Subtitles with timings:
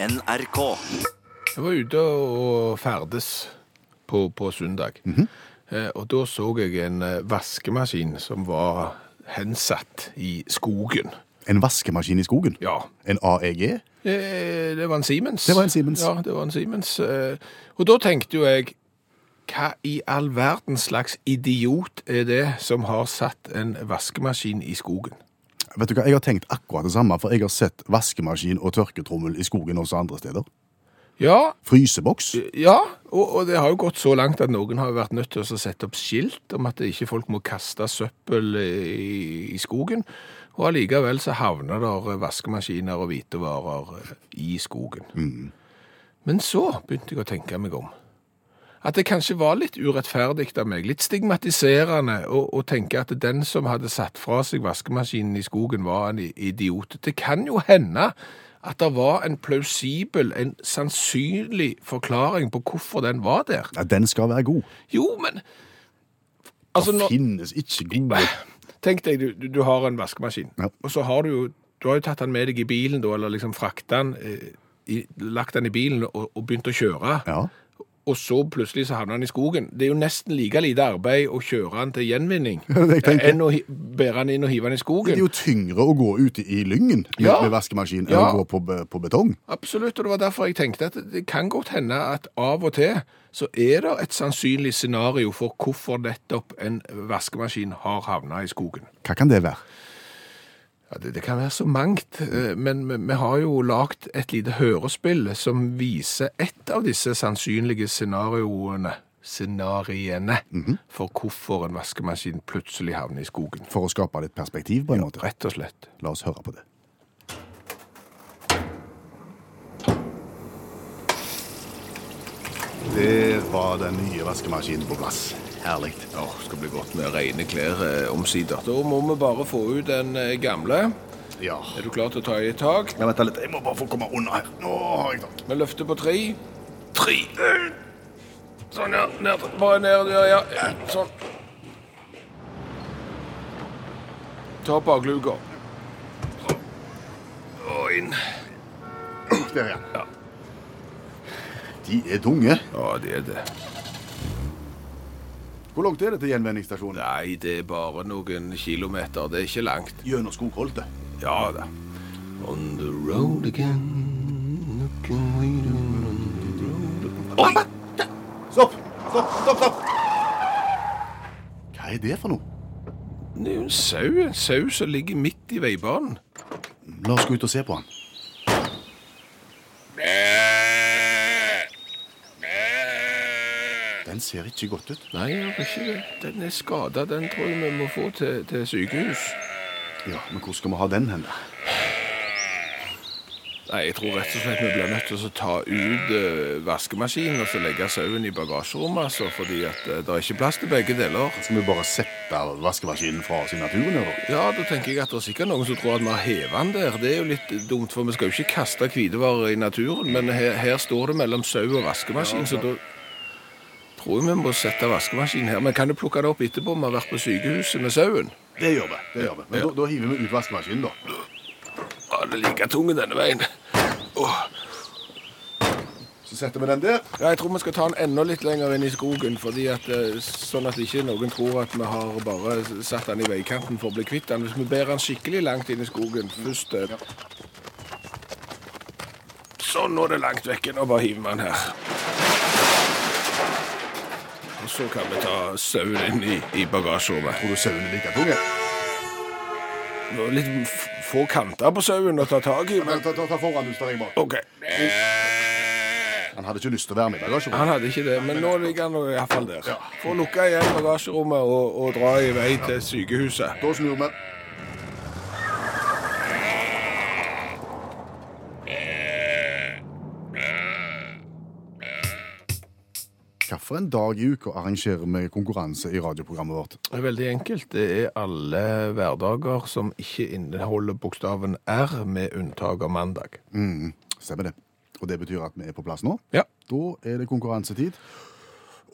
[0.00, 0.58] NRK.
[1.56, 3.48] Jeg var ute og ferdes
[4.06, 4.92] på, på søndag,
[5.70, 8.94] Eh, og da så jeg en eh, vaskemaskin som var
[9.34, 11.10] hensatt i skogen.
[11.48, 12.56] En vaskemaskin i skogen?
[12.60, 13.62] Ja, En AEG?
[14.04, 15.44] eh, det var en Siemens.
[15.46, 16.00] Det var en Siemens.
[16.02, 17.00] Ja, det var en Siemens.
[17.00, 17.36] Eh,
[17.76, 18.72] Og da tenkte jo jeg,
[19.52, 25.12] hva i all verden slags idiot er det som har satt en vaskemaskin i skogen?
[25.78, 28.74] Vet du hva, Jeg har tenkt akkurat det samme, for jeg har sett vaskemaskin og
[28.74, 30.48] tørketrommel i skogen også andre steder.
[31.18, 32.36] Ja, Fryseboks?
[32.54, 32.78] Ja,
[33.10, 35.58] og, og det har jo gått så langt at noen har vært nødt til å
[35.58, 40.04] sette opp skilt om at ikke folk må kaste søppel i, i skogen.
[40.58, 44.12] Og allikevel så havner der vaskemaskiner og hvitevarer eh,
[44.46, 45.10] i skogen.
[46.26, 47.90] Men så begynte jeg å tenke meg om.
[48.86, 53.66] At det kanskje var litt urettferdig av meg, litt stigmatiserende, å, tenke at den som
[53.66, 56.98] hadde satt fra seg vaskemaskinen i skogen, var en idiot.
[57.02, 58.12] Det kan jo hende
[58.62, 63.70] at det var en plausibel, en sannsynlig forklaring på hvorfor den var der.
[63.76, 64.62] Ja, den skal være god.
[64.94, 65.42] Jo, men
[66.76, 68.20] Altså, det finnes ikke gode
[68.84, 70.68] tenk deg, du, du, har en vaskemaskin, Ja.
[70.82, 71.48] og så har du jo
[71.82, 75.04] Du har jo tatt den med deg i bilen, da, eller liksom frakta den, eh,
[75.22, 77.20] lagt den i bilen og, og begynt å kjøre.
[77.26, 77.44] Ja.
[78.08, 79.66] Og så plutselig så havner han i skogen.
[79.72, 82.62] Det er jo nesten like lite arbeid å kjøre han til gjenvinning
[83.28, 85.12] enn å bære han inn og hive han i skogen.
[85.12, 87.36] Det er jo tyngre å gå ute i lyngen med, Ja.
[87.42, 88.30] med vaskemaskin enn Ja.
[88.32, 89.34] å gå på, på betong.
[89.48, 92.72] Absolutt, og det var derfor jeg tenkte at det kan godt hende at av og
[92.78, 98.48] til så er det et sannsynlig scenario for hvorfor nettopp en vaskemaskin har havna i
[98.48, 98.88] skogen.
[99.04, 99.60] Hva kan det være?
[100.88, 104.56] Ja, det, det kan være så mangt, eh, men vi, har jo lagt et lite
[104.56, 110.38] hørespill som viser ett av disse sannsynlige scenarioene, scenariene,
[110.88, 113.68] for hvorfor en vaskemaskin plutselig havner i skogen.
[113.68, 115.20] For å skape litt perspektiv, på en måte.
[115.20, 115.90] Rett og slett.
[116.00, 116.64] La oss høre på det.
[122.98, 125.34] Der var den nye vaskemaskinen på plass.
[125.62, 125.92] Herlig.
[126.12, 128.58] Ja, skal bli godt med rene klær eh, omsider.
[128.66, 130.80] Da må vi bare få ut den eh, gamle.
[131.38, 131.60] Ja.
[131.78, 132.96] Er du klar til å ta i et tak?
[132.98, 134.50] Ja, vent litt, jeg må bare få komme unna her.
[134.64, 135.46] Nå har jeg tak.
[135.46, 136.16] Vi løfter på tre.
[136.98, 137.16] Tre.
[138.74, 139.06] Sånn, ja.
[139.22, 139.46] Ned.
[139.62, 140.42] Bare ned, ja, ja.
[140.58, 140.68] ja.
[140.90, 141.14] Sånn.
[144.66, 145.38] Ta bakluka.
[146.48, 146.70] Sånn.
[147.78, 148.14] Og inn.
[149.54, 150.08] Der, ja.
[151.88, 152.58] De er tunge.
[152.74, 153.42] Ja, det er det.
[155.74, 156.98] Hvor langt er det til gjenvinningsstasjonen?
[157.00, 159.28] Nei, det er bare noen kilometer.
[159.30, 160.02] Det er ikke langt.
[160.04, 160.84] Gjennom skogholtet.
[161.22, 161.64] Ja da.
[162.44, 164.08] On the road again.
[167.38, 167.52] Oi!
[168.50, 168.74] Stopp!
[169.08, 169.32] Stopp!
[169.42, 169.62] Stopp!
[169.62, 169.80] stopp!
[171.78, 172.42] Hva er det for noe?
[173.38, 174.10] Det er jo en sau.
[174.26, 176.18] En sau som ligger midt i veibanen.
[177.06, 177.86] La oss gå ut og se på han.
[184.08, 185.08] Den ser ikke godt ut.
[185.12, 186.02] Nei, jeg gjør ikke det.
[186.22, 187.04] Den er skada.
[187.04, 189.28] Den tror jeg vi må få til, til sykehus.
[190.08, 191.26] Ja, Men hvor skal vi ha den hen?
[191.28, 191.34] da?
[193.68, 197.42] Nei, jeg tror rett og slett vi blir nødt til å ta ut uh, vaskemaskinen
[197.44, 200.70] og så legge sauen i bagasjerommet, altså, fordi at uh, det er ikke plass til
[200.72, 201.34] begge deler.
[201.42, 203.98] Skal vi bare sette vaskemaskinen fra oss i naturen?
[204.00, 204.22] Eller?
[204.32, 206.56] Ja, da tenker jeg at det er sikkert noen som tror at vi har hevet
[206.56, 206.96] den der.
[207.02, 210.32] Det er jo litt dumt, for vi skal jo ikke kaste hvitevarer i naturen, men
[210.32, 212.78] her, her står det mellom sau og vaskemaskin, så da
[214.00, 215.60] tror vi må sette vaskemaskinen her.
[215.64, 216.74] Men kan du plukke det opp etterpå?
[216.74, 218.30] Vi har vært på sykehuset med sauen.
[218.58, 219.02] Det gjør vi.
[219.14, 219.48] det gjør vi.
[219.50, 221.18] Men da, da hiver vi ut vaskemaskinen, da.
[222.08, 223.44] Ja, det er like tung denne veien.
[224.18, 224.40] Oh.
[226.28, 226.98] Så setter vi den der.
[227.20, 229.88] Ja, jeg tror vi skal ta den enda litt lenger inn i skogen, fordi at,
[229.88, 233.88] eh, sånn at ikke noen tror at vi har bare satt den i veikanten for
[233.88, 234.44] å bli kvitt den.
[234.44, 237.00] Hvis vi bærer den skikkelig langt inn i skogen først ja.
[239.68, 240.72] Sånn, nå er det langt vekke.
[240.76, 242.17] Nå bare hiver vi den her.
[244.68, 247.38] Så kan vi ta sauen inn i, i bagasjerommet.
[247.40, 248.28] Tror du sauen er like tung?
[250.08, 250.72] Det var litt
[251.08, 253.74] få kanter på sauen å ta tak i, Men men ta, ta, ta foran, du
[253.76, 254.16] står jeg bak.
[254.20, 254.36] OK.
[256.36, 257.60] Han hadde ikke lyst til å være med i bagasjerommet.
[257.64, 259.72] Han hadde ikke det, men nå ligger han iallfall der.
[260.02, 263.58] Få lukka igjen bagasjerommet og, og dra i vei til sykehuset.
[263.64, 264.10] Da snur vi.
[273.68, 276.76] Hvilken dag i uka arrangerer vi konkurranse i radioprogrammet vårt?
[276.88, 277.66] Det er veldig enkelt.
[277.74, 278.62] Det er alle
[278.96, 283.36] hverdager som ikke inneholder bokstaven R, med unntak av mandag.
[283.52, 284.54] Mm, stemmer det.
[285.02, 286.16] Og det betyr at vi er på plass nå.
[286.32, 286.46] Ja.
[286.72, 287.92] Da er det konkurransetid,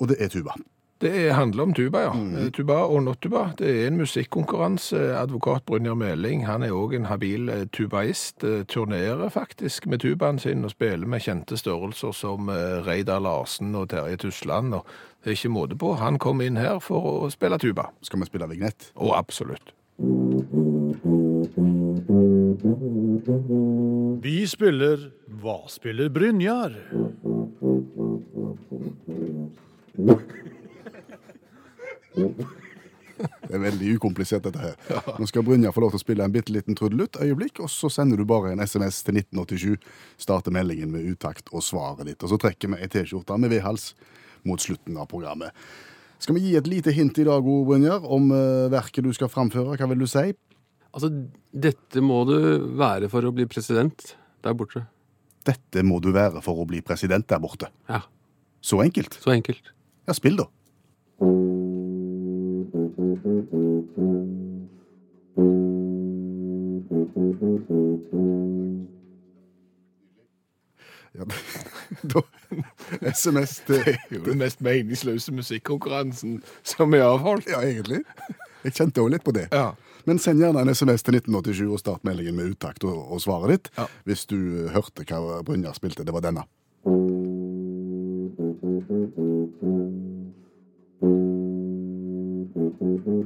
[0.01, 0.59] og det er tuba.
[1.01, 2.13] Det handler om tuba, ja.
[2.13, 2.53] Mm.
[2.53, 3.51] Tuba og not-tuba.
[3.59, 5.19] Det er en musikkonkurranse.
[5.19, 8.45] Advokat Brynjar Meling han er òg en habil eh, tubaist.
[8.45, 13.75] Eh, Turnerer faktisk med tubaen sin og spiller med kjente størrelser som eh, Reidar Larsen
[13.75, 14.75] og Terje Tusland.
[14.75, 14.87] Og
[15.25, 15.95] det er ikke måte på.
[15.99, 17.91] Han kom inn her for å spille tuba.
[18.03, 18.93] Skal vi spille vignett?
[18.95, 19.75] Og absolutt.
[24.25, 25.11] Vi spiller
[25.43, 26.79] Hva spiller Brynjar?
[32.15, 34.75] Det er veldig ukomplisert, dette her.
[35.21, 37.87] Nå skal Brynjar få lov til å spille en bitte liten trudelutt øyeblikk, og så
[37.93, 39.77] sender du bare en SMS til 1987.
[40.25, 42.23] Starter meldingen med uttakt og svaret ditt.
[42.27, 43.93] Og så trekker vi ei T-skjorte med V-hals
[44.45, 45.55] mot slutten av programmet.
[46.19, 49.79] Skal vi gi et lite hint i dag, Brynjar, om eh, verket du skal framføre?
[49.79, 50.27] Hva vil du si?
[50.95, 51.11] Altså,
[51.55, 52.37] dette må du
[52.79, 54.15] være for å bli president
[54.45, 54.85] der borte.
[55.47, 57.71] Dette må du være for å bli president der borte.
[57.91, 58.03] Ja,
[58.65, 59.19] Så enkelt.
[59.23, 59.71] så enkelt.
[60.09, 60.47] Ja, spill, da.
[71.15, 71.25] Ja,
[72.11, 72.23] da,
[73.13, 77.47] SMS til den mest meningsløse musikkonkurransen som er avholdt.
[77.51, 78.03] Ja, egentlig.
[78.65, 79.47] Jeg kjente òg litt på det.
[79.53, 79.75] Ja.
[80.09, 83.55] Men send gjerne en SMS til 1987 og start meldingen med uttakt og, og svaret
[83.55, 83.71] ditt.
[83.79, 83.87] Ja.
[84.09, 84.39] Hvis du
[84.75, 86.05] hørte hva Brynjar spilte.
[86.05, 86.45] Det var denne.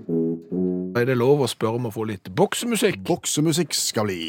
[0.08, 3.02] Er det lov å spørre om å få litt boksemusikk?
[3.06, 4.22] Boksemusikk skal bli.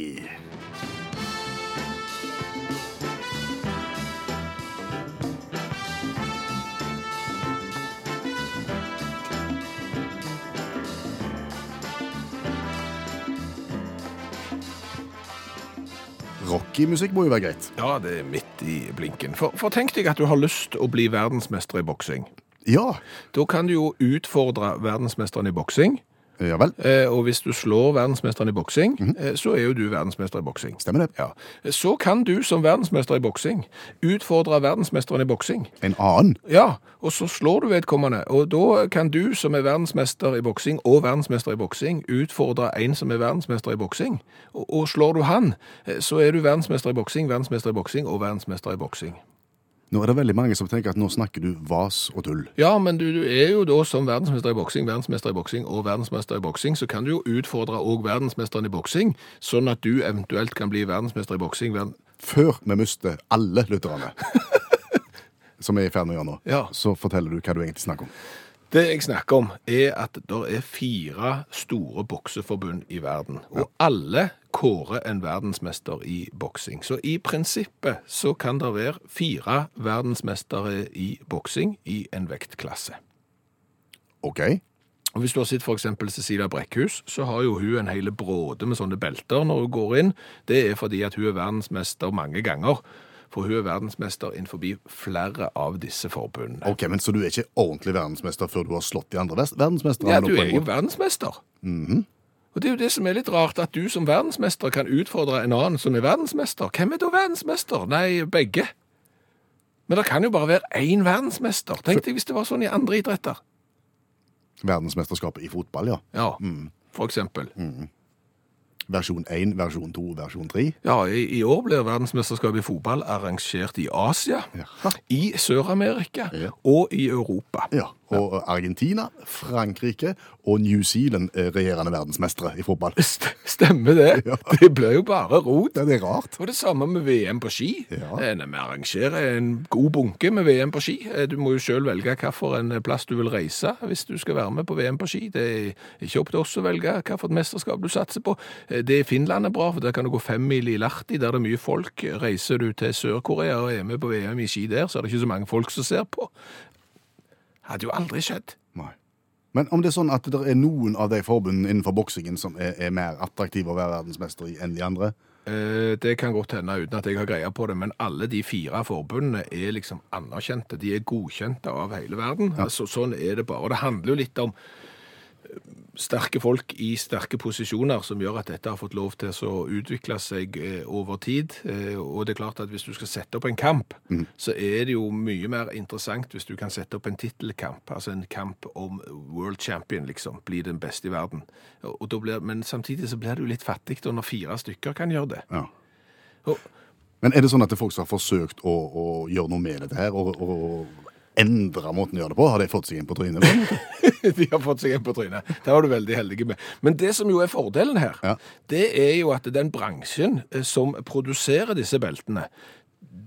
[16.50, 17.72] Rocky-musikk må jo være greit.
[17.78, 19.36] Ja, det er midt i blinken.
[19.38, 22.26] For, for tenk deg at du har lyst å bli verdensmester i boksing.
[22.68, 22.92] Ja.
[23.36, 26.00] Da kan du jo utfordre verdensmesteren i boksing.
[26.40, 26.72] Ja vel.
[26.86, 30.42] Eh, og hvis du slår verdensmesteren i boksing, eh, så er jo du verdensmester i
[30.42, 30.82] boksing.
[30.82, 31.10] Stemmer det.
[31.20, 31.26] Ja.
[31.72, 33.66] Så kan du som verdensmester i boksing
[34.06, 35.68] utfordre verdensmesteren i boksing.
[35.84, 36.38] En annen.
[36.50, 36.72] Ja,
[37.02, 38.24] og så slår du vedkommende.
[38.28, 42.96] Og da kan du som er verdensmester i boksing og verdensmester i boksing utfordre en
[42.96, 44.22] som er verdensmester i boksing.
[44.54, 45.54] Og, og slår du han,
[45.88, 49.16] eh, så er du verdensmester i boksing, verdensmester i boksing og verdensmester i boksing.
[49.90, 52.44] Nå er det veldig mange som tenker at nå snakker du vas og tull.
[52.62, 55.86] Ja, men du, du er jo da som verdensmester i boksing, verdensmester i boksing og
[55.88, 60.04] verdensmester i boksing, så kan du jo utfordre òg verdensmesteren i boksing, sånn at du
[60.06, 61.74] eventuelt kan bli verdensmester i boksing.
[61.74, 61.96] Verden...
[62.22, 64.12] Før vi mister alle lytterne,
[65.66, 66.62] som er i ferd med å gjøre nå, Ja.
[66.72, 68.14] så forteller du hva du egentlig snakker om.
[68.70, 74.30] Det jeg snakker om, er at det er fire store bokseforbund i verden, og alle
[74.54, 76.86] kårer en verdensmester i boksing.
[76.86, 82.94] Så i prinsippet så kan det være fire verdensmestere i boksing i en vektklasse.
[84.22, 84.40] OK?
[85.14, 88.66] Og Hvis du har sett eksempel Cecilia Brekkhus, så har jo hun en hele bråde
[88.66, 90.14] med sånne belter når hun går inn.
[90.48, 92.84] Det er fordi at hun er verdensmester mange ganger.
[93.30, 94.58] For hun er verdensmester innenfor
[94.90, 96.66] flere av disse forbundene.
[96.66, 100.12] Ok, men Så du er ikke ordentlig verdensmester før du har slått de andre verdensmesterne?
[100.12, 101.42] Ja, du er jo jo Mm verdensmester.
[102.56, 105.44] Og det er jo det som er litt rart, at du som verdensmester kan utfordre
[105.44, 106.70] en annen som er verdensmester.
[106.74, 107.86] Hvem er da verdensmester?
[107.86, 108.66] Nei, begge.
[109.88, 111.76] Men det kan jo bare være én verdensmester.
[111.86, 113.40] Tenk deg hvis det var sånn i andre idretter.
[114.64, 116.00] Verdensmesterskapet i fotball, ja.
[116.14, 116.34] Ja,
[116.92, 117.48] for eksempel.
[118.90, 120.66] Versjon 1, versjon 2, versjon 3.
[120.86, 124.42] Ja, i, i år blir verdensmesterskapet i fotball arrangert i Asia,
[125.14, 126.30] i Sør-Amerika
[126.64, 127.68] og i Europa.
[127.76, 130.16] Ja, Og Argentina, Frankrike
[130.50, 132.94] og New Zealand er regjerende verdensmestere i fotball.
[133.06, 134.24] St stemmer det?
[134.26, 134.36] Ja.
[134.62, 135.76] Det blir jo bare rot.
[135.76, 136.38] Det er rart.
[136.40, 137.86] Og det samme med VM på ski.
[137.92, 138.16] Ja.
[138.32, 140.98] Eh, Vi arrangerer en god bunke med VM på ski.
[141.14, 144.52] Eh, Du må jo selv velge hvilken plass du vil reise hvis du skal være
[144.52, 145.30] med på VM på ski.
[145.34, 145.74] Det er
[146.06, 148.38] ikke opp til oss å velge hvilket mesterskap du satser på.
[148.70, 151.32] Eh, Det Finland er bra, for der kan du gå fem mil i Lahti, der
[151.32, 151.94] det er mye folk.
[152.22, 155.12] Reiser du til Sør-Korea og er med på VM i ski der, så er det
[155.14, 156.30] ikke så mange folk som ser på.
[157.70, 158.56] Hadde jo aldri skjedd.
[158.80, 158.92] Nei.
[159.58, 162.58] Men om det er sånn at det er noen av de forbundene innenfor boksingen som
[162.62, 165.12] er, er mer attraktive å være verdensmester i enn de andre?
[165.50, 168.44] Eh, Det kan godt hende uten at jeg har greie på det, men alle de
[168.46, 170.78] fire forbundene er liksom anerkjente.
[170.78, 172.54] De er godkjente av hele verden.
[172.62, 173.64] Altså, sånn er det bare.
[173.66, 174.54] Og det handler jo litt om
[176.00, 180.16] sterke folk i sterke posisjoner som gjør at dette har fått lov til å utvikle
[180.24, 181.58] seg eh, over tid.
[181.68, 183.94] Eh, Og det er klart at hvis du skal sette opp en kamp,
[184.40, 188.14] så er det jo mye mer interessant hvis du kan sette opp en tittelkamp, altså
[188.16, 191.44] en kamp om world champion, liksom, bli den beste i verden.
[191.84, 195.42] Blir, men samtidig så blir det jo litt fattig når fire stykker kan gjøre det.
[195.52, 195.66] Ja.
[196.48, 196.58] Og,
[197.22, 199.60] Men er det sånn at det er folk som har forsøkt å, å gjøre noe
[199.60, 201.09] med dette her, og, og
[201.40, 202.48] endra måten å gjøre det på?
[202.52, 203.46] Har de fått seg inn på trynet?
[204.40, 205.48] De har fått seg en på trynet.
[205.64, 206.66] Det var du veldig heldig med.
[206.86, 208.36] Men det som jo er fordelen her, Ja.
[208.72, 212.50] det er jo at den bransjen eh, som produserer disse beltene,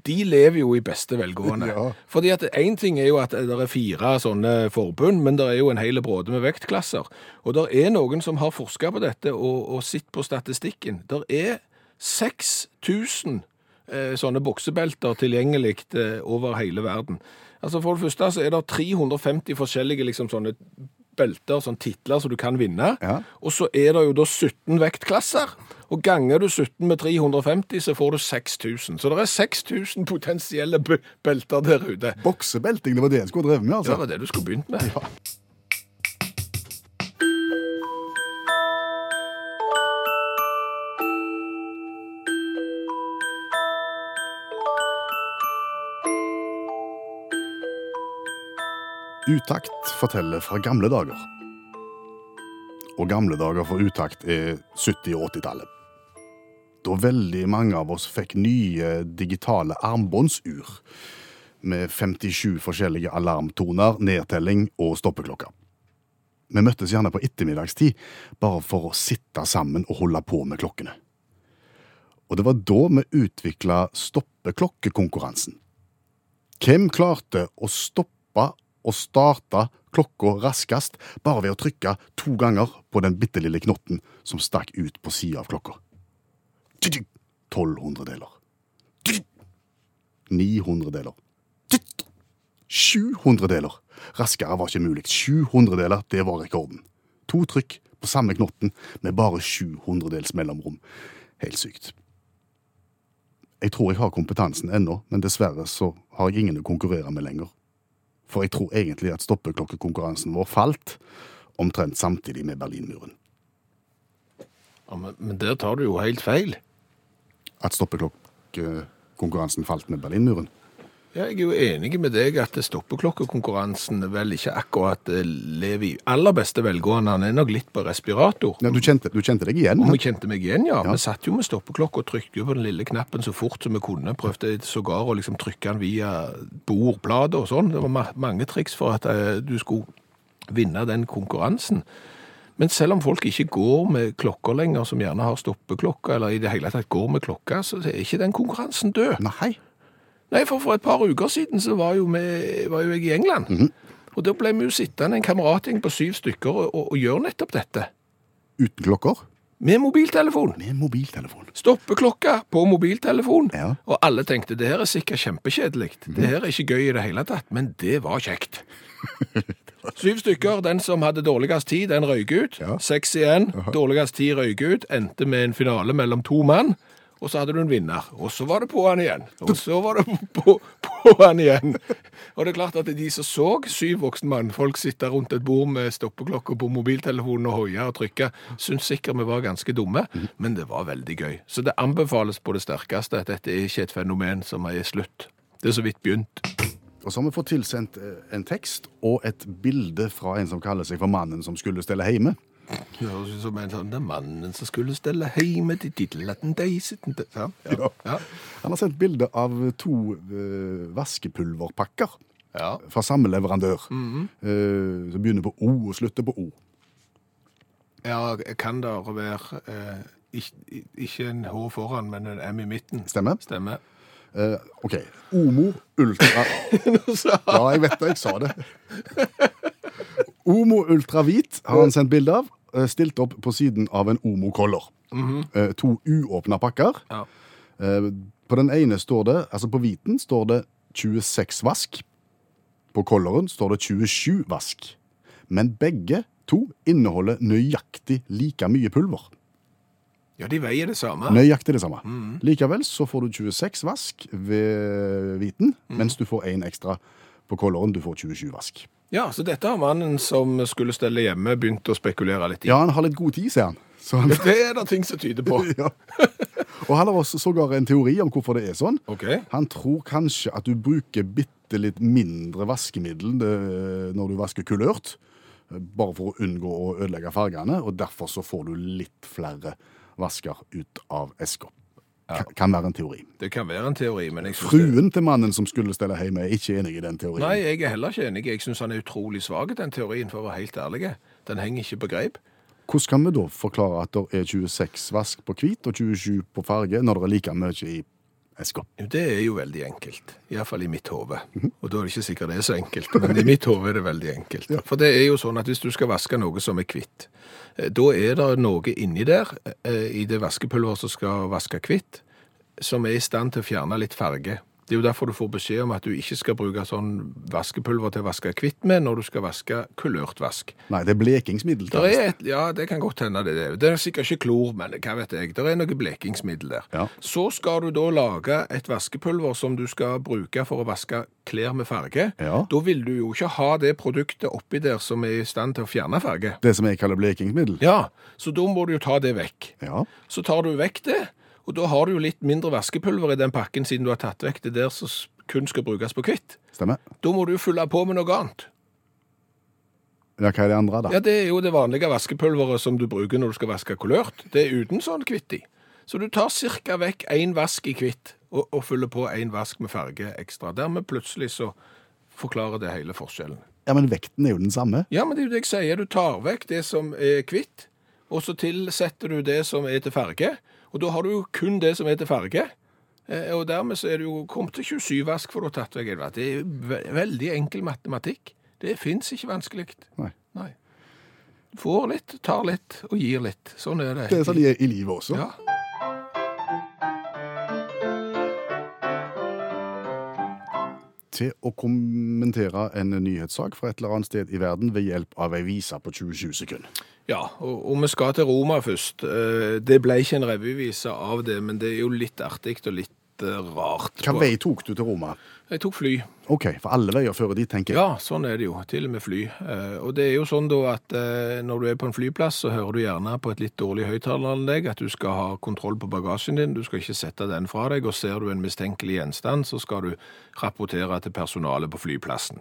[0.02, 1.68] de lever jo i beste velgående.
[1.72, 1.84] Ja.
[2.10, 5.60] Fordi at én ting er jo at det er fire sånne forbund, men det er
[5.60, 7.06] jo en hel bråde med vektklasser.
[7.46, 11.04] Og det er noen som har forska på dette og, og sett på statistikken.
[11.08, 11.60] Det er
[12.02, 13.40] 6000
[13.88, 17.22] eh, sånne boksebelter tilgjengelig eh, over hele verden.
[17.62, 20.54] Altså For det første så er det 350 forskjellige liksom sånne
[21.16, 22.94] belter, sånne titler som du kan vinne.
[23.02, 23.18] Ja.
[23.44, 25.52] Og så er det jo da 17 vektklasser.
[25.92, 28.98] Og ganger du 17 med 350, så får du 6000.
[28.98, 32.14] Så det er 6000 potensielle belter der ute.
[32.24, 33.92] Boksebelting, det var det jeg skulle drevet med, altså?
[33.92, 34.88] Det var det du skulle begynt med.
[49.28, 51.18] Utakt forteller fra gamle dager.
[52.98, 55.68] Og gamle dager for utakt er 70- og 80-tallet.
[56.82, 60.72] Da veldig mange av oss fikk nye digitale armbåndsur
[61.62, 65.52] med 57 forskjellige alarmtoner, nedtelling og stoppeklokke.
[66.50, 67.94] Vi møttes gjerne på ettermiddagstid
[68.42, 70.96] bare for å sitte sammen og holde på med klokkene.
[72.26, 75.54] Og det var da vi utvikla stoppeklokkekonkurransen.
[76.58, 78.48] Hvem klarte å stoppe
[78.82, 84.00] og starta klokka raskest bare ved å trykke to ganger på den bitte lille knotten
[84.24, 85.76] som stakk ut på sida av klokka?
[86.80, 87.06] Tsk, tsk,
[87.52, 88.32] 1200 deler.
[89.04, 89.46] Tsk, tsk,
[90.32, 91.14] 900 deler.
[91.70, 92.08] Tsk, tsk,
[92.72, 93.78] 700 deler.
[94.18, 95.06] Raskere var ikke mulig.
[95.06, 96.82] 700 deler, det var rekorden.
[97.30, 100.80] To trykk på samme knotten med bare 700 dels mellomrom.
[101.44, 101.92] Helt sykt.
[103.62, 107.22] Jeg tror jeg har kompetansen ennå, men dessverre så har jeg ingen å konkurrere med
[107.28, 107.50] lenger.
[108.32, 110.96] For jeg tror egentlig at stoppeklokkekonkurransen vår falt
[111.60, 113.12] omtrent samtidig med Berlinmuren.
[114.88, 116.56] Ja, men, men der tar du jo helt feil.
[117.64, 120.48] At stoppeklokkekonkurransen falt med Berlinmuren.
[121.12, 125.26] Ja, jeg er jo enig med deg at stoppeklokkekonkurransen vel ikke akkurat eh,
[125.60, 127.12] lever i aller beste velgående.
[127.12, 128.54] Han er nok litt på respirator.
[128.64, 129.82] Ja, du, kjente, du kjente deg igjen?
[129.92, 130.78] Vi kjente meg igjen, ja.
[130.80, 130.94] Ja.
[130.94, 133.82] Vi satt jo med stoppeklokka og trykte på den lille knappen så fort som vi
[133.84, 134.14] kunne.
[134.16, 136.12] Prøvde sågar å liksom trykke den via
[136.70, 137.68] bordplater og sånn.
[137.74, 139.84] Det var ma mange triks for at uh, du skulle
[140.48, 141.82] vinne den konkurransen.
[142.56, 146.40] Men selv om folk ikke går med klokker lenger, som gjerne har stoppeklokke, eller i
[146.40, 149.20] det hele tatt går med klokka, så er ikke den konkurransen død.
[149.28, 149.52] Nei.
[150.32, 152.22] Nei, for for et par uker siden så var jo, vi,
[152.72, 153.68] var jo jeg i England.
[154.16, 157.26] Og da ble vi jo sittende en kameratgjeng på syv stykker og, og, og gjøre
[157.28, 157.90] nettopp dette.
[158.60, 159.26] Uten klokker?
[159.62, 160.56] Med mobiltelefon.
[160.58, 161.46] Med mobiltelefon.
[161.54, 163.50] Stoppeklokka på mobiltelefon.
[163.54, 163.74] Ja.
[163.86, 165.92] Og alle tenkte det her er sikkert kjempekjedelig.
[166.08, 168.64] Det her er ikke gøy i det hele tatt, men det var kjekt.
[170.02, 170.64] Syv stykker.
[170.66, 172.58] Den som hadde dårligst tid, den røyk ut.
[172.58, 172.80] Ja.
[172.82, 173.52] Seks igjen.
[173.74, 174.88] Dårligst tid røyk ut.
[174.90, 176.74] Endte med en finale mellom to mann.
[177.22, 178.06] Og så hadde du en vinner.
[178.18, 179.22] Og så var det på han igjen.
[179.46, 181.76] Og så var det på, på igjen.
[182.34, 185.70] Og det er klart at de som så syv voksne mannfolk sitte rundt et bord
[185.70, 190.06] med stoppeklokke på mobiltelefonen og hoie og trykke, syntes sikkert vi var ganske dumme,
[190.38, 191.38] men det var veldig gøy.
[191.46, 195.28] Så det anbefales på det sterkeste at dette er ikke et fenomen som er slutt.
[195.62, 196.42] Det er så vidt begynt.
[197.04, 200.62] Og så har vi fått tilsendt eh, en tekst og et bilde fra en som
[200.62, 202.34] kaller seg for mannen som skulle stelle hjemme.
[202.72, 207.16] Det høres ut som en sånn den mannen som skulle stelle hjemme til tittelaten deiseten
[207.34, 208.18] ja, ja, ja.
[208.62, 212.14] Han har sendt bilde av to uh, vaskepulverpakker
[212.58, 212.76] ja.
[212.88, 213.86] fra samme leverandør.
[213.90, 216.50] Eh, som begynner på O og slutter på O.
[218.04, 220.02] Ja, kan det være uh,
[220.32, 223.04] ikke, ikke en H foran, men en M i midten?
[223.06, 223.36] Stemmer?
[223.40, 223.78] Stemmer.
[224.34, 224.96] Uh, OK.
[225.32, 226.44] Omo Ultra
[227.52, 228.50] Ja, jeg vet det, jeg sa det.
[230.48, 232.48] Omo Ultra Hvit har han sendt bilde av.
[232.74, 234.90] eh, Stilt opp på siden av en Omo Color.
[235.54, 236.92] Eh, To uåpna pakker.
[237.10, 237.24] Ja.
[237.80, 238.10] Eh,
[238.48, 240.64] På den ene står det, altså på hviten står det
[240.94, 242.02] 26 vask.
[242.92, 244.96] På kolleren står det 27 vask.
[245.48, 249.30] Men begge to inneholder nøyaktig like mye pulver.
[250.38, 251.30] ja, de veier det samme.
[251.30, 252.00] Nøyaktig det samme.
[252.42, 256.96] Likevel så får du 26 vask ved hviten, mens du får én ekstra
[257.48, 257.92] på kolleren.
[257.92, 258.86] Du får 27 vask.
[259.12, 262.70] Ja, så dette har mannen som skulle stelle hjemme, begynt å spekulere litt i.
[262.70, 263.76] Ja, han har litt god tid, sier han.
[264.00, 265.58] Så han Det er det ting som tyder på.
[265.76, 265.90] ja.
[266.88, 268.96] Og han har også sågar en teori om hvorfor det er sånn.
[269.12, 269.42] Okay.
[269.52, 273.36] Han tror kanskje at du bruker bitte litt mindre vaskemiddel
[274.16, 275.18] når du vasker kulørt,
[275.68, 279.76] bare for å unngå å ødelegge fargene, og derfor så får du litt flere
[280.20, 281.68] vasker ut av eska.
[282.38, 283.20] Ka- Kan være en teori.
[283.40, 284.80] Det kan være en teori, men jeg synes det...
[284.94, 287.44] Fruen til mannen som skulle stelle hjemme, er ikke enig i den teorien.
[287.46, 288.46] Nei, jeg er heller ikke enig.
[288.46, 291.14] Jeg syns han er utrolig svak, den teorien, for å være helt ærlig.
[291.48, 292.38] Den henger ikke på greip.
[292.92, 296.62] Hvordan kan vi da forklare at det er 26 vask på hvit og 27 på
[296.66, 298.02] farge, når det er like mye i
[298.98, 301.40] Jo, Det er jo veldig enkelt, iallfall i mitt hode.
[301.80, 303.98] Og da er det ikke sikkert det er så enkelt, men i mitt hode er
[303.98, 304.74] det veldig enkelt.
[304.88, 307.28] For det er jo sånn at hvis du skal vaske noe som er hvitt,
[307.76, 309.48] eh, da er det noe inni der,
[309.84, 312.20] eh, i det vaskepulveret som skal vaske hvitt,
[312.80, 314.60] som er i stand til å fjerne litt farge.
[314.88, 317.12] Det er jo derfor du får beskjed om at du ikke skal bruke sånn
[317.52, 320.72] vaskepulver til å vaske hvitt med når du skal vaske kulørt vask.
[320.92, 321.90] Nei, det er blekingsmiddel.
[321.92, 323.54] Der er et, ja, det kan godt hende det.
[323.56, 323.76] er.
[323.80, 325.54] Det er sikkert ikke klor, men hva vet jeg.
[325.56, 326.88] Det er noe blekingsmiddel der.
[326.92, 327.06] Ja.
[327.22, 331.74] Så skal du da lage et vaskepulver som du skal bruke for å vaske klær
[331.78, 332.30] med farge.
[332.42, 332.62] Ja.
[332.70, 335.86] Da vil du jo ikke ha det produktet oppi der som er i stand til
[335.86, 336.56] å fjerne farge.
[336.62, 337.78] Det som jeg kaller blekingsmiddel.
[337.82, 339.72] Ja, så da må du jo ta det vekk.
[339.82, 340.04] Ja.
[340.30, 341.20] Så tar du vekk det,
[341.66, 344.42] og da har du jo litt mindre vaskepulver i den pakken siden du har tatt
[344.42, 345.10] vekk det der som
[345.50, 346.56] kun skal brukes på hvitt.
[346.74, 347.00] Stemmer.
[347.22, 348.66] Da må du jo fylle på med noe annet.
[350.40, 351.10] Ja, hva er det andre, da?
[351.14, 354.42] Ja, det er jo det vanlige vaskepulveret som du bruker når du skal vaske kulørt.
[354.54, 355.60] Det er uten sånn kvitt i.
[356.08, 359.78] Så du tar cirka vekk én vask i kvitt, og, og fyller på én vask
[359.80, 360.72] med farge ekstra.
[360.74, 361.70] Dermed plutselig så
[362.34, 363.60] forklarer det hele forskjellen.
[363.86, 365.04] Ja, men vekten er jo den samme.
[365.14, 366.00] Ja, men det er jo det jeg sier.
[366.00, 367.86] Du tar vekk det som er kvitt,
[368.32, 370.54] og så tilsetter du det som er til farge.
[370.92, 372.66] Og da har du jo kun det som heter farge.
[373.28, 375.96] Eh, Og dermed så er du jo kommet til 27 vask, for du har tatt
[375.96, 376.34] vekk en vask.
[376.34, 378.54] Det er ve veldig enkel matematikk.
[378.82, 379.86] Det fins ikke vanskelig.
[380.18, 380.32] Nei.
[380.58, 380.70] Nei.
[381.78, 383.72] Får litt, tar litt og gir litt.
[383.80, 384.28] Sånn er det.
[384.28, 385.38] Det er sånn er i livet også.
[385.38, 385.50] Ja.
[391.32, 395.54] Til å kommentere en nyhetssak fra et eller annet sted i verden ved hjelp av
[395.56, 396.90] ei vise på 27 sekunder.
[397.30, 399.24] Ja, og, og vi skal til Roma først.
[399.24, 402.96] Eh, Det ble ikke en revyvise av det, men det er jo litt artig og
[402.98, 404.24] litt eh, rart.
[404.26, 405.36] Hva vei tok du til Roma?
[405.72, 406.10] Jeg tok fly.
[406.52, 408.00] OK, for alle veier fører dit, tenker jeg.
[408.02, 408.74] Ja, sånn er det jo.
[408.90, 409.44] Til og med fly.
[409.46, 412.58] Eh, Og det er jo sånn da at eh, når du er på en flyplass,
[412.64, 416.10] så hører du gjerne på et litt dårlig høyttaleranlegg at du skal ha kontroll på
[416.12, 416.74] bagasjen din.
[416.74, 420.02] Du skal ikke sette den fra deg, og ser du en mistenkelig gjenstand, så skal
[420.02, 420.10] du
[420.60, 422.60] rapportere til personalet på flyplassen.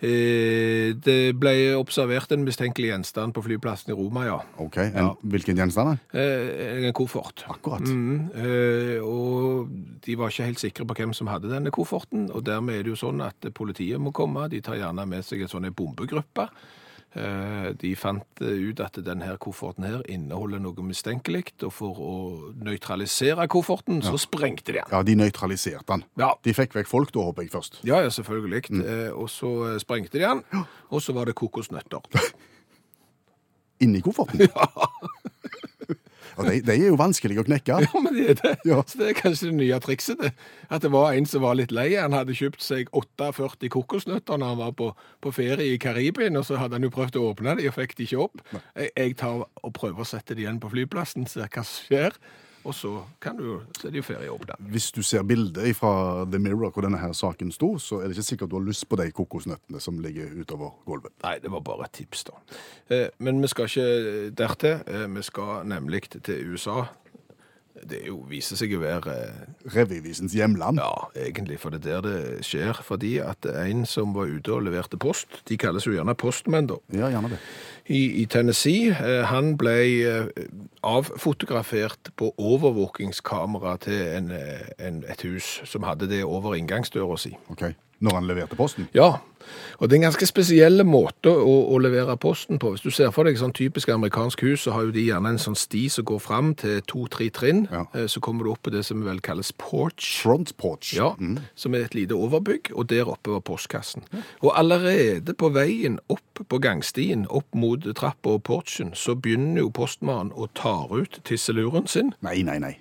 [0.00, 4.38] Eh, Det ble observert en mistenkelig gjenstand på flyplassen i Roma, ja.
[4.62, 5.98] OK, en, Hvilken gjenstand?
[6.14, 7.44] En koffert.
[7.50, 7.80] Akkurat.
[7.84, 9.00] Mm, -hmm.
[9.02, 9.68] og
[10.06, 12.94] de var ikke helt sikre på hvem som hadde denne kofferten, og dermed er det
[12.94, 14.48] jo sånn at politiet må komme.
[14.52, 16.48] De tar gjerne med seg en sånn bombegruppe.
[17.12, 22.12] Eh, De fant ut at denne kofferten her inneholder noe mistenkelig, og for å
[22.62, 24.92] nøytralisere kofferten, så sprengte de den.
[24.92, 26.04] Ja, de nøytraliserte den.
[26.22, 26.30] Ja.
[26.46, 27.80] De fikk vekk folk, da, håper jeg først.
[27.82, 28.70] Ja, ja, selvfølgelig.
[28.70, 28.84] Mm.
[29.18, 30.44] Og så eh, sprengte de den,
[30.90, 32.06] og så var det kokosnøtter.
[33.82, 34.46] Inni kofferten?
[36.38, 37.80] Og de, de er jo vanskelig å knekke.
[37.86, 38.54] Ja, men det er det.
[38.68, 38.80] Ja.
[38.86, 40.20] Så det er kanskje det nye trikset.
[40.20, 40.32] det.
[40.70, 41.88] At det var en som var litt lei.
[41.96, 44.90] Han hadde kjøpt seg 48 kokosnøtter når han var på,
[45.24, 47.96] på ferie i Karibien, og så hadde han jo prøvd å åpne dem og fikk
[47.98, 48.44] de ikke opp.
[48.52, 52.16] Jeg, jeg tar og prøver å sette dem igjen på flyplassen, ser hva som skjer,
[52.64, 52.90] og så,
[53.22, 54.58] kan du, så er det jo ferieåpna.
[54.72, 58.18] Hvis du ser bildet fra The Mirror hvor denne her saken sto, så er det
[58.18, 61.12] ikke sikkert du har lyst på de kokosnøttene som ligger utover gulvet.
[61.24, 62.38] Nei, det var bare et tips, da.
[62.92, 64.80] Eh, Men vi skal ikke dertil.
[64.86, 66.84] Eh, Vi skal nemlig til USA.
[67.80, 70.80] Det jo, viser seg å være eh, Revyvisens hjemland.
[70.82, 72.76] Ja, egentlig, for det er der det skjer.
[72.84, 76.76] Fordi at en som var ute og leverte post, de kalles jo gjerne postmenn da,
[76.92, 77.38] Ja, gjerne det.
[77.86, 80.46] I, i Tennessee, eh, han ble eh,
[80.86, 87.36] avfotografert på overvåkingskamera til en, eh, en, et hus som hadde det over inngangsdøra si.
[87.50, 87.70] Ok.
[88.00, 88.88] Når han leverte posten.
[88.96, 89.18] Ja,
[89.78, 92.72] og det er en ganske spesiell måte å, å levere posten på.
[92.74, 95.40] Hvis du ser for deg sånn typisk amerikansk hus, så har jo de gjerne en
[95.40, 97.66] sånn sti som går fram til to-tre trinn.
[97.72, 97.84] Ja.
[98.10, 100.22] Så kommer du opp på det som vel kalles porch.
[100.22, 100.92] Front porch.
[100.96, 101.12] Ja,
[101.58, 104.04] som er et lite overbygg, og der oppe var postkassen.
[104.40, 109.70] Og allerede på veien opp på gangstien, opp mot trappa og porchen, så begynner jo
[109.74, 112.76] postmannen å ta ut tisseluren sin, Nei, nei, nei.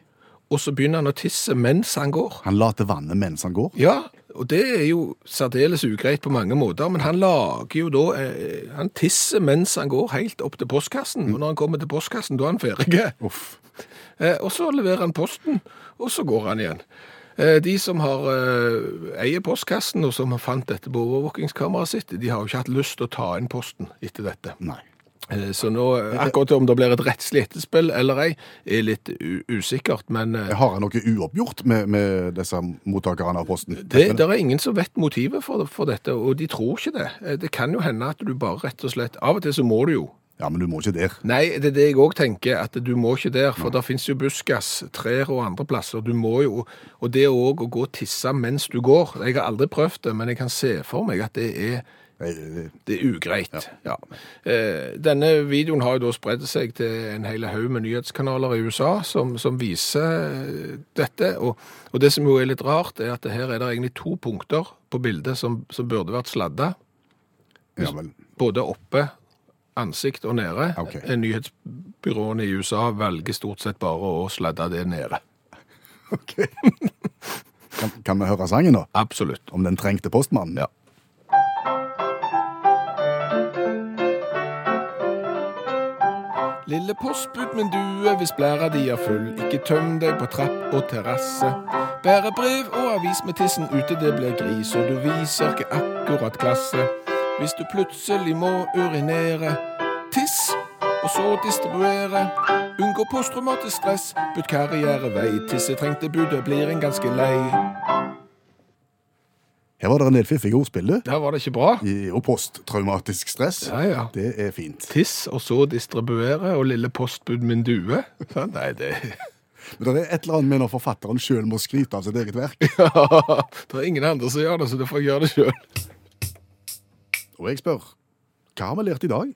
[0.52, 2.42] og så begynner han å tisse mens han går.
[2.46, 3.72] Han later vannet mens han går.
[3.80, 4.04] Ja,
[4.36, 8.70] og det er jo særdeles ugreit på mange måter, men han lager jo da, eh,
[8.78, 12.38] han tisser mens han går helt opp til postkassen, og når han kommer til postkassen,
[12.38, 13.06] da er han ferdig.
[14.20, 15.62] Eh, og så leverer han posten,
[16.00, 16.82] og så går han igjen.
[17.40, 22.32] Eh, de som har eh, eier postkassen, og som fant dette på overvåkingskameraet sitt, de
[22.32, 24.58] har jo ikke hatt lyst til å ta inn posten etter dette.
[24.60, 24.82] Nei.
[25.32, 25.86] Eh, så nå,
[26.20, 28.30] akkurat om det blir et rettslig etterspill eller ei,
[28.68, 29.14] er litt
[29.48, 33.80] usikkert, men Har han noe uoppgjort med, med disse mottakerne av posten?
[33.86, 37.40] det, det er ingen som vet motivet for, for dette, og de tror ikke det.
[37.46, 39.86] Det kan jo hende at du bare rett og slett, av og til så må
[39.88, 40.08] du jo
[40.40, 41.16] Ja, men du må ikke der.
[41.28, 43.52] Nei, det er det jeg òg tenker, at du må ikke der.
[43.58, 46.00] For der fins jo bussgass, trær og andre plasser.
[46.00, 46.66] Du må jo
[47.02, 49.18] Og det òg å gå og tisse mens du går.
[49.26, 51.82] Jeg har aldri prøvd det, men jeg kan se for meg at det er
[52.20, 53.70] det- er ugreit.
[53.86, 53.96] Ja.
[54.46, 54.96] ja.
[54.98, 59.02] denne videoen har jo da spredd seg til en hel haug med nyhetskanaler i USA
[59.04, 61.38] som, som viser eh, dette.
[61.40, 61.58] Og,
[61.94, 64.68] og det som jo er litt rart, er at her er det egentlig to punkter
[64.92, 66.74] på bildet som, som burde vært sladda.
[67.80, 67.94] Ja.
[68.40, 69.08] Både oppe,
[69.80, 70.72] ansikt og nede.
[70.78, 70.96] Ok.
[71.04, 75.22] Eh, Nyhetsbyråene i USA velger stort sett bare å sladde det nede.
[76.10, 76.40] Ok.
[77.78, 78.80] Kan, kan vi høre sangen nå?
[78.98, 79.52] Absolutt.
[79.54, 80.58] Om den trengte postmannen?
[80.58, 80.66] Ja.
[86.70, 90.84] Lille postbud, min due, hvis blæra di er full, ikke tøm deg på trapp og
[90.92, 91.50] terrasse.
[92.04, 96.38] Bære brev og avis med tissen ute, det blir gris, og du viser ikke akkurat
[96.38, 96.86] klasse.
[97.40, 99.56] Hvis du plutselig må urinere,
[100.14, 100.38] tiss,
[101.04, 102.26] og så distribuere.
[102.80, 107.36] Unngå posttraumatisk stress, bytt karrierevei, tissetrengte budet blir en ganske lei.
[109.80, 110.98] Her var det en del fiffige ordspill, du.
[111.06, 111.70] Der var det ikke bra.
[111.88, 113.70] I- Og posttraumatisk stress.
[113.72, 114.06] Ja, ja.
[114.14, 114.80] Det er fint.
[114.92, 118.04] Tiss, og så distribuere, og lille postbud min due.
[118.34, 118.94] Så, nei, det
[119.80, 122.36] Men det er et eller annet med når forfatteren sjøl må skryte av sitt eget
[122.36, 122.58] verk.
[122.80, 125.52] Ja, Det er ingen andre som gjør det, så du får gjøre det sjøl.
[127.40, 127.84] Og jeg spør,
[128.58, 129.30] hva har vi lært i dag?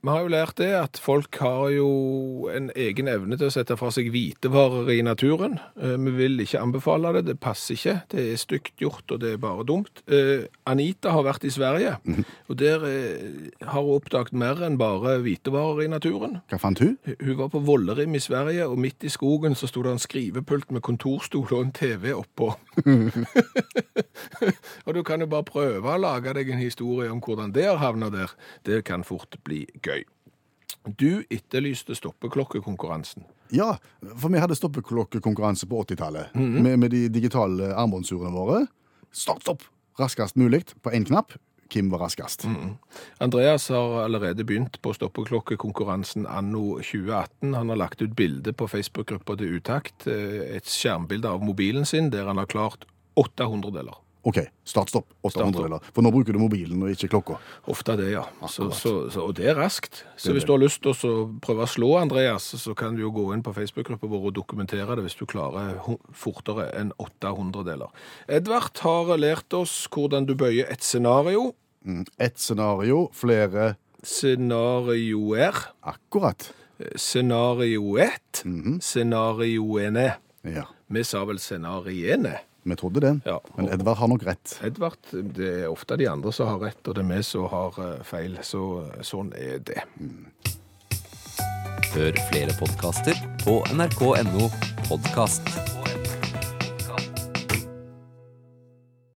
[0.00, 3.76] Vi har jo lært det at folk har jo en egen evne til å sette
[3.76, 5.58] fra seg hvitevarer i naturen.
[5.76, 7.96] Eh, Vi vil ikke anbefale det, det passer ikke.
[8.08, 10.00] Det er stygt gjort, og det er bare dumt.
[10.08, 11.98] Eh, Anita har vært i Sverige,
[12.48, 16.38] og der eh, har hun oppdaget mer enn bare hvitevarer i naturen.
[16.48, 16.96] Hva fant hun?
[17.20, 20.72] Hun var på Vollerim i Sverige, og midt i skogen så sto det en skrivepult
[20.72, 22.54] med kontorstol og en TV oppå.
[24.86, 27.82] og du kan jo bare prøve å lage deg en historie om hvordan det har
[27.84, 28.32] havnet der.
[28.64, 29.89] Det kan fort bli gøy.
[30.84, 33.24] Du etterlyste stoppeklokkekonkurransen.
[33.50, 33.74] Ja,
[34.16, 38.64] for vi hadde stoppeklokkekonkurranse på 80-tallet med, med de digitale armbåndsurene våre.
[39.12, 39.64] Start, stopp!
[39.98, 41.34] Raskest mulig på én knapp.
[41.70, 42.46] Kim var raskest.
[43.18, 47.54] Andreas har allerede begynt på stoppeklokkekonkurransen anno 2018.
[47.54, 52.10] Han har lagt ut bilde på Facebook-gruppa til Utakt, eh, et skjermbilde av mobilen sin
[52.10, 54.02] der han har klart 800 deler.
[54.22, 54.36] OK,
[54.68, 55.06] start, stopp.
[55.24, 55.92] 800 Start, deler.
[55.96, 57.38] For nå bruker du mobilen og ikke klokka.
[57.72, 58.26] Ofte det, ja.
[58.52, 60.02] Så, så, så, og det er raskt.
[60.16, 63.04] Så Det hvis du har lyst til å prøve å slå Andreas, så kan du
[63.06, 65.78] jo gå inn på Facebook-gruppa vår og dokumentere det hvis du klarer
[66.12, 67.88] fortere enn 800 deler.
[68.28, 71.54] Edvard har lært oss hvordan du bøyer et scenario.
[71.80, 72.04] Mm.
[72.20, 75.56] et scenario, flere Scenarioer.
[75.82, 76.52] Akkurat.
[76.96, 78.42] Scenarioet.
[78.44, 78.80] Mhm.
[78.80, 80.12] Scenarioene.
[80.44, 82.38] Ja, Vi sa vel scenariene.
[82.62, 83.14] Vi trodde det.
[83.24, 83.40] Ja.
[83.56, 84.56] Men Edvard har nok rett.
[84.64, 87.80] Edvard, det er ofte de andre som har rett, og det er vi som har
[87.84, 88.38] eh, feil.
[88.46, 88.64] Så
[89.06, 89.84] sånn er det.
[91.90, 94.50] Hør flere podkaster på nrk.no
[94.86, 95.89] podkast.